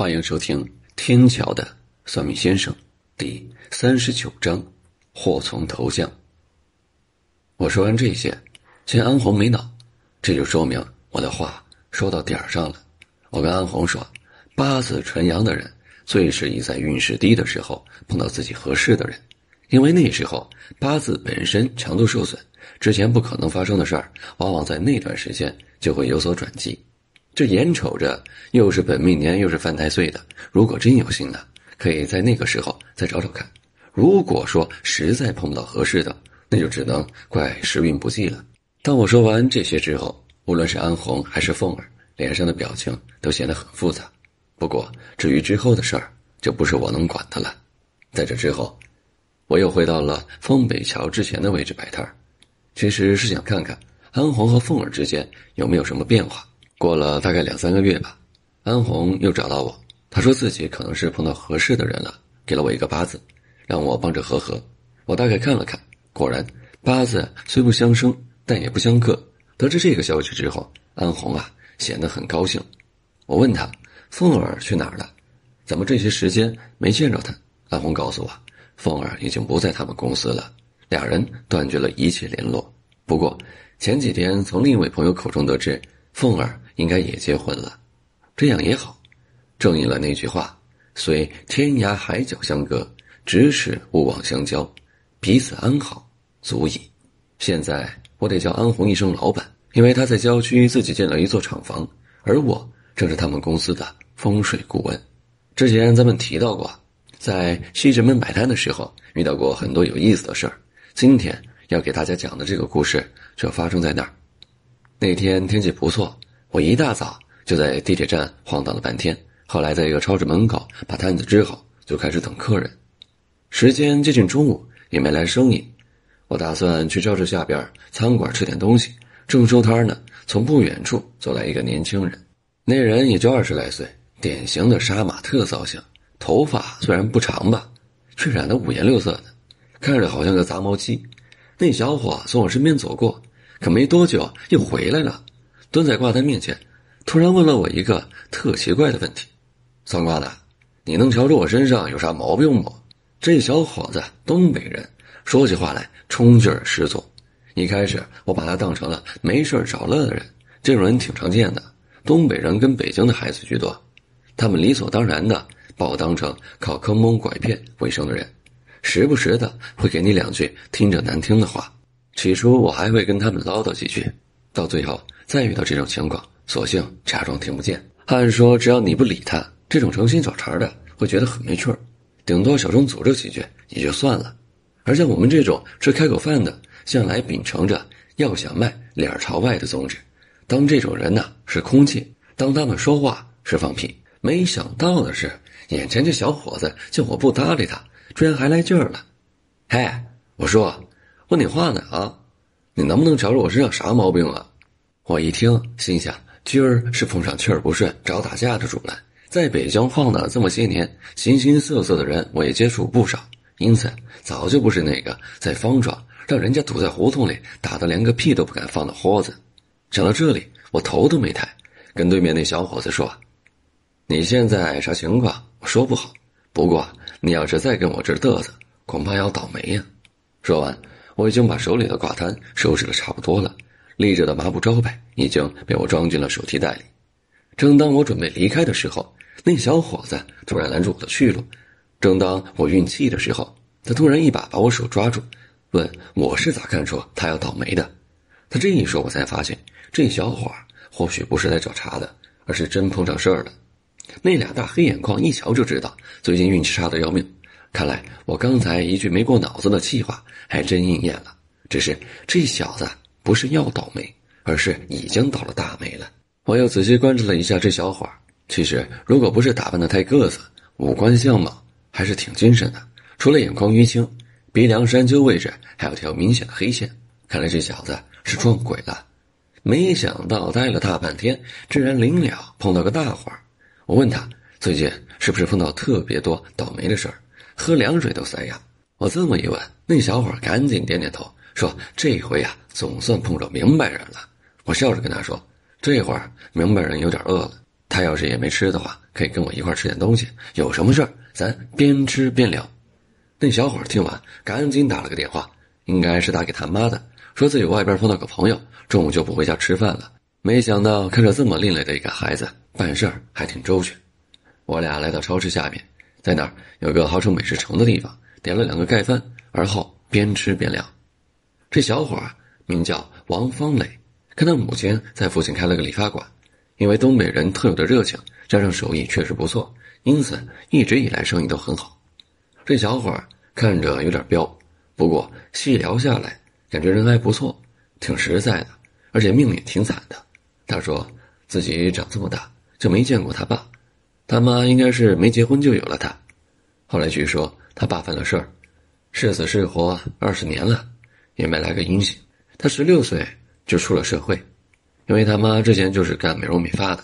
[0.00, 0.64] 欢迎收听
[0.96, 2.72] 《天桥的算命先生》
[3.18, 4.64] 第三十九章：
[5.12, 6.10] 祸从头降。
[7.58, 8.34] 我说完这些，
[8.86, 9.70] 见安红没恼，
[10.22, 12.76] 这就说明我的话说到点儿上了。
[13.28, 14.00] 我跟安红说，
[14.54, 15.70] 八字纯阳的人
[16.06, 19.20] 最适宜在运势低的时候碰到自己合适的人，
[19.68, 20.48] 因为那时候
[20.78, 22.40] 八字本身强度受损，
[22.78, 26.82] 之前不可能发生的事儿，往往在那段时间就会有所转机。
[27.34, 30.20] 这眼瞅着又是本命年，又是犯太岁的，
[30.50, 31.38] 如果真有幸呢，
[31.78, 33.48] 可以在那个时候再找找看。
[33.92, 36.14] 如果说实在碰不到合适的，
[36.48, 38.44] 那就只能怪时运不济了。
[38.82, 44.10] 当我说完这些之后，无论是安红还是凤儿，脸上的表情都显得很复杂。
[44.58, 47.54] 不过至于之后的事儿，就不是我能管的了。
[48.12, 48.78] 在这之后，
[49.46, 52.14] 我又回到了丰北桥之前的位置摆摊儿，
[52.74, 53.78] 其实是想看看
[54.10, 56.44] 安红和凤儿之间有没有什么变化。
[56.80, 58.16] 过了大概两三个月吧，
[58.62, 62.14] 安红又找到我，她说自己可能是碰到合适的人了，
[62.46, 63.20] 给了我一个八字，
[63.66, 64.58] 让我帮着合合。
[65.04, 65.78] 我大概看了看，
[66.14, 66.42] 果然
[66.80, 69.22] 八字虽不相生，但也不相克。
[69.58, 72.58] 得知这个消息之后，安红啊显得很高兴。
[73.26, 73.70] 我问她，
[74.08, 75.10] 凤儿去哪儿了？
[75.66, 77.34] 怎么这些时间没见着她？
[77.68, 78.30] 安红告诉我，
[78.78, 80.50] 凤儿已经不在他们公司了，
[80.88, 82.72] 两人断绝了一切联络。
[83.04, 83.36] 不过
[83.78, 85.78] 前几天从另一位朋友口中得知，
[86.14, 86.58] 凤儿。
[86.80, 87.78] 应该也结婚了，
[88.34, 88.98] 这样也好，
[89.58, 90.58] 正应了那句话
[90.96, 92.90] ：“虽天涯海角相隔，
[93.26, 94.68] 咫尺勿忘相交，
[95.20, 96.80] 彼此安好足矣。”
[97.38, 97.86] 现在
[98.16, 101.86] 我得叫安红一声老板，因为他在郊区自己建了一座厂房，
[102.22, 103.86] 而我正是他们公司的
[104.16, 104.98] 风水顾问。
[105.54, 106.70] 之前咱们提到过，
[107.18, 110.58] 在西直门摆摊的时候遇到过很多有意思的事儿。
[110.94, 114.10] 今天要给大家讲的这个故事就发生在那儿。
[114.98, 116.18] 那天天气不错。
[116.52, 122.68] 我一大早就在地铁站晃荡了半天，后来在一个超市门口把摊子支好，就开始等客人。
[123.50, 125.64] 时间接近中午，也没来生意。
[126.26, 128.92] 我打算去超市下边餐馆吃点东西。
[129.28, 129.96] 正收摊呢，
[130.26, 132.26] 从不远处走来一个年轻人。
[132.64, 133.86] 那人也就二十来岁，
[134.20, 135.80] 典型的杀马特造型，
[136.18, 137.68] 头发虽然不长吧，
[138.16, 139.24] 却染得五颜六色的，
[139.78, 141.00] 看着好像个杂毛鸡。
[141.58, 143.22] 那小伙从我身边走过，
[143.60, 145.22] 可没多久又回来了。
[145.72, 146.58] 蹲在挂摊面前，
[147.06, 149.28] 突然问了我一个特奇怪的问题
[149.86, 150.28] ：“算卦的，
[150.84, 152.74] 你能瞧出我身上有啥毛病不？”
[153.20, 154.88] 这小伙子东北人，
[155.24, 157.04] 说起话来冲劲儿十足。
[157.54, 160.26] 一开始我把他当成了没事找乐的人，
[160.60, 161.62] 这种人挺常见的，
[162.04, 163.80] 东北人跟北京的孩子居多，
[164.36, 168.28] 他们理所当然的把我当成靠坑蒙拐骗为生的人，
[168.82, 171.72] 时不时的会给你两句听着难听的话。
[172.16, 174.10] 起初我还会跟他们唠叨几句，
[174.52, 175.00] 到最后。
[175.30, 177.80] 再遇到这种情况，索性假装听不见。
[178.06, 181.78] 按说，只要你不理他，这种诚心找茬的会觉得很没趣儿，
[182.26, 184.34] 顶多小声诅咒几句也就算了。
[184.82, 187.80] 而像我们这种吃开口饭的，向来秉承着
[188.16, 189.96] 要想卖脸朝外的宗旨。
[190.48, 193.96] 当这种人呢是空气，当他们说话是放屁。
[194.20, 195.30] 没想到的是，
[195.68, 197.80] 眼前这小伙子见我不搭理他，
[198.16, 199.06] 居然还来劲儿了。
[199.68, 199.88] 嘿，
[200.34, 200.88] 我说，
[201.28, 202.18] 问你话呢啊，
[202.74, 204.44] 你能不能瞧着我身上啥毛病啊？
[205.10, 208.96] 我一听，心想：今儿是碰上气儿不顺找打架的主了。
[209.28, 213.18] 在北京晃荡了这么些年，形形色色的人我也接触不少，
[213.58, 213.90] 因此
[214.22, 219.34] 早就不是那个在方庄让人家堵在胡同里打得连个屁都不敢放的豁子。
[219.90, 221.48] 想到这里，我头都没抬，
[221.92, 223.12] 跟对面那小伙子说
[224.06, 225.44] ：“你现在啥情况？
[225.58, 226.12] 我说不好。
[226.52, 226.88] 不过
[227.18, 228.52] 你要是再跟我这嘚瑟，
[228.86, 229.84] 恐怕要倒霉呀。”
[230.44, 230.78] 说完，
[231.16, 233.52] 我已经把手里的挂摊收拾的差不多了。
[234.00, 236.80] 立着的麻布招牌已经被我装进了手提袋里。
[237.54, 241.44] 正当我准备离开的时候，那小伙子突然拦住我的去路。
[242.00, 245.20] 正当我运气的时候，他突然一把把我手抓住，
[245.72, 247.90] 问我是咋看出他要倒霉的。
[248.48, 249.58] 他这一说，我才发现
[249.92, 250.50] 这小伙
[250.90, 252.10] 或许不是来找茬的，
[252.46, 253.52] 而是真碰上事儿了。
[254.22, 257.34] 那俩大黑眼眶一瞧就知道最近运气差的要命。
[257.70, 261.36] 看来我刚才一句没过脑子的气话还真应验了。
[261.68, 261.94] 只是
[262.26, 262.88] 这小子。
[263.22, 266.10] 不是要倒霉，而是已经倒了大霉了。
[266.44, 268.12] 我又仔细观察了一下这小伙儿
[268.48, 270.40] 其实如果不是打扮的太个子，
[270.78, 272.82] 五官相貌还是挺精神的。
[273.18, 274.08] 除了眼眶淤青，
[274.52, 276.90] 鼻梁山丘位置还有条明显的黑线，
[277.28, 279.06] 看来这小子是撞鬼了。
[279.62, 281.38] 没想到待了大半天，
[281.68, 283.30] 居然临了碰到个大活
[283.86, 284.28] 我问他
[284.58, 287.14] 最近是不是碰到特别多倒霉的事儿，
[287.54, 288.58] 喝凉水都塞牙。
[288.96, 291.30] 我这么一问，那小伙儿赶紧点点头。
[291.54, 294.28] 说这回呀，总算碰着明白人了。
[294.64, 295.40] 我笑着跟他说
[295.82, 297.52] ：“这会儿明白人有点饿了。”
[297.88, 300.28] 他要是也没吃的话，可以跟我一块吃点东西。
[300.54, 302.68] 有什么事儿，咱边吃边聊。
[303.38, 305.50] 那小伙听完，赶紧打了个电话，
[305.86, 310.12] 应该是打给他妈的，说自己外边碰到个朋友，中午就不回家吃饭了。
[310.42, 313.96] 没想到看着这么另类的一个孩子，办事儿还挺周全。
[314.66, 315.82] 我俩来到超市下面，
[316.22, 319.20] 在那儿有个号称美食城的地方，点了两个盖饭，
[319.50, 320.84] 而后边吃边聊。
[321.70, 322.22] 这小伙
[322.70, 323.98] 名叫王方磊，
[324.36, 326.24] 看他母亲在附近开了个理发馆。
[326.78, 328.18] 因为东北人特有的热情，
[328.48, 329.70] 加上手艺确实不错，
[330.04, 332.00] 因此一直以来生意都很好。
[332.64, 334.58] 这小伙儿看着有点彪，
[334.96, 336.40] 不过细聊下来，
[336.70, 337.60] 感觉人还不错，
[337.98, 338.68] 挺实在的，
[339.10, 340.16] 而且命也挺惨的。
[340.66, 341.06] 他说
[341.48, 343.68] 自己长这么大就没见过他爸，
[344.26, 346.16] 他妈应该是没结婚就有了他。
[346.86, 348.48] 后来据说他爸犯了事儿，
[349.12, 350.88] 是死是活二十年了，
[351.34, 352.18] 也没来个音信。
[352.60, 353.26] 他十六岁
[353.64, 354.38] 就出了社会。
[355.06, 357.02] 因为他妈之前就是干美容美发的，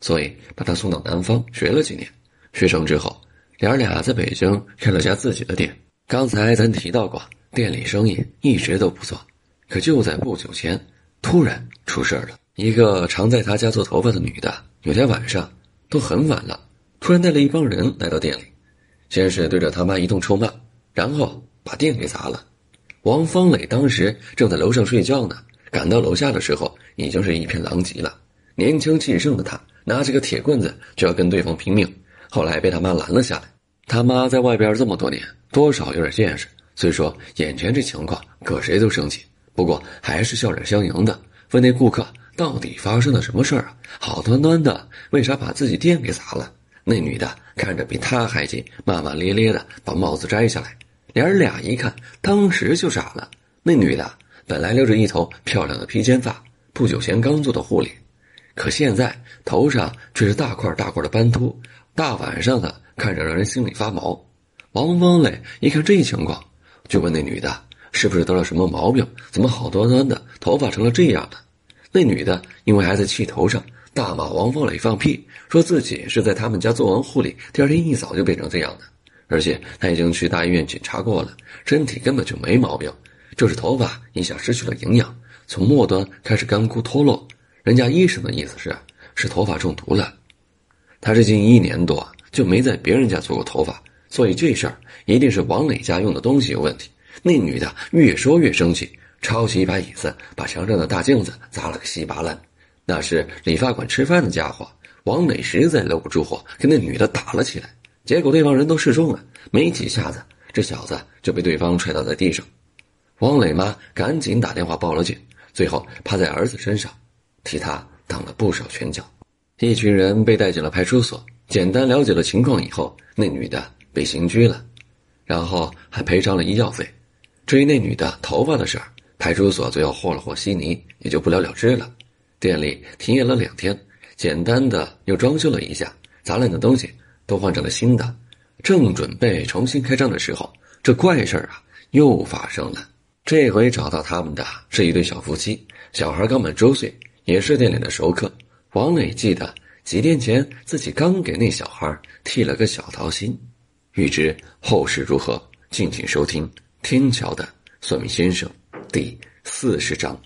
[0.00, 2.06] 所以把他送到南方学了几年。
[2.52, 3.20] 学成之后，
[3.58, 5.76] 俩俩在北京开了家自己的店。
[6.06, 7.20] 刚才咱提到过，
[7.52, 9.20] 店里生意一直都不错。
[9.68, 10.78] 可就在不久前，
[11.20, 12.38] 突然出事了。
[12.54, 15.50] 一个常在他家做头发的女的，有天晚上
[15.88, 16.60] 都很晚了，
[17.00, 18.42] 突然带了一帮人来到店里，
[19.08, 20.48] 先是对着他妈一通臭骂，
[20.92, 22.44] 然后把店给砸了。
[23.08, 25.38] 王方磊当时正在楼上睡觉呢。
[25.70, 28.14] 赶到楼下的时候，已经是一片狼藉了。
[28.54, 31.90] 年轻气盛的他拿着个铁棍子就要跟对方拼命，
[32.28, 33.44] 后来被他妈拦了下来。
[33.86, 36.46] 他妈在外边这么多年，多少有点见识，
[36.76, 41.18] 虽说眼前这情况搁谁都生气，不过还是笑脸相迎的，
[41.52, 42.06] 问那顾客
[42.36, 43.74] 到底发生了什么事儿啊？
[43.98, 46.52] 好端端的，为啥把自己店给砸了？
[46.84, 50.76] 那女的看着比他还急，骂骂咧咧的把帽子摘下来，
[51.14, 53.28] 娘儿俩一看，当时就傻了。
[53.62, 54.10] 那女的。
[54.46, 57.90] 本来留着一头漂亮的披肩发，不久前刚做的护理，
[58.54, 59.14] 可现在
[59.44, 61.54] 头上却是大块大块的斑秃，
[61.94, 64.18] 大晚上的看着让人心里发毛。
[64.72, 66.42] 王方磊一看这情况，
[66.88, 67.62] 就问那女的
[67.92, 71.36] 是不是得了什么毛病，怎么好端端的头发成了这样的？
[71.92, 73.62] 那女的因为还在气头上，
[73.92, 78.84] 大骂王方磊放屁，说自己是在他们家做完护理，第二天一早就变成这样的，
[79.28, 82.92] 而且他已经去大医院检查过了，身体根本就没毛病。
[83.36, 85.16] 就是头发一下失去了营养，
[85.46, 87.24] 从末端开始干枯脱落。
[87.62, 88.76] 人家医生的意思是，
[89.14, 90.12] 是头发中毒了。
[91.00, 96.90] 他这近一年多就没在别人家做过头发，所以这事儿一定是王磊家用的东西有问题。
[97.22, 98.90] 那女的越说越生气，
[99.20, 102.36] 抄起一把椅子，把墙上的大镜子砸了个稀巴烂。
[102.84, 104.68] 那是理发馆吃饭的家伙。
[105.04, 107.70] 王磊实在搂不住火，跟那女的打了起来。
[108.08, 112.42] 结果对方人都示众了，没几下子，这小子就被对方踹倒在地上。
[113.18, 115.14] 王磊妈赶紧打电话报了警，
[115.52, 116.90] 最后趴在儿子身上，
[117.44, 119.04] 替他挡了不少拳脚。
[119.58, 124.64] 一群人被带进了派出所，简单了解了情况以后，那女的被刑拘了，
[125.26, 126.88] 然后还赔偿了医药费。
[127.44, 128.88] 至于那女的头发的事儿，
[129.18, 131.92] 派出所最后和了和稀泥，也就不了了之了。
[132.40, 133.78] 店里停业了两天，
[134.16, 136.90] 简单的又装修了一下，砸烂的东西
[137.28, 138.16] 都换成了新的。
[138.64, 140.52] 正准备重新开张的时候，
[140.82, 142.88] 这怪事啊又发生了。
[143.24, 146.92] 这回找到他们的是一对小夫妻，小孩刚满周岁，
[147.24, 148.32] 也是店里的熟客。
[148.72, 149.54] 王磊记得
[149.84, 153.38] 几天前自己刚给那小孩剃了个小桃心。
[153.92, 156.44] 欲知后事如何，敬请收听
[156.82, 157.46] 《天桥的
[157.80, 158.48] 算命先生》
[158.90, 160.18] 第四十章。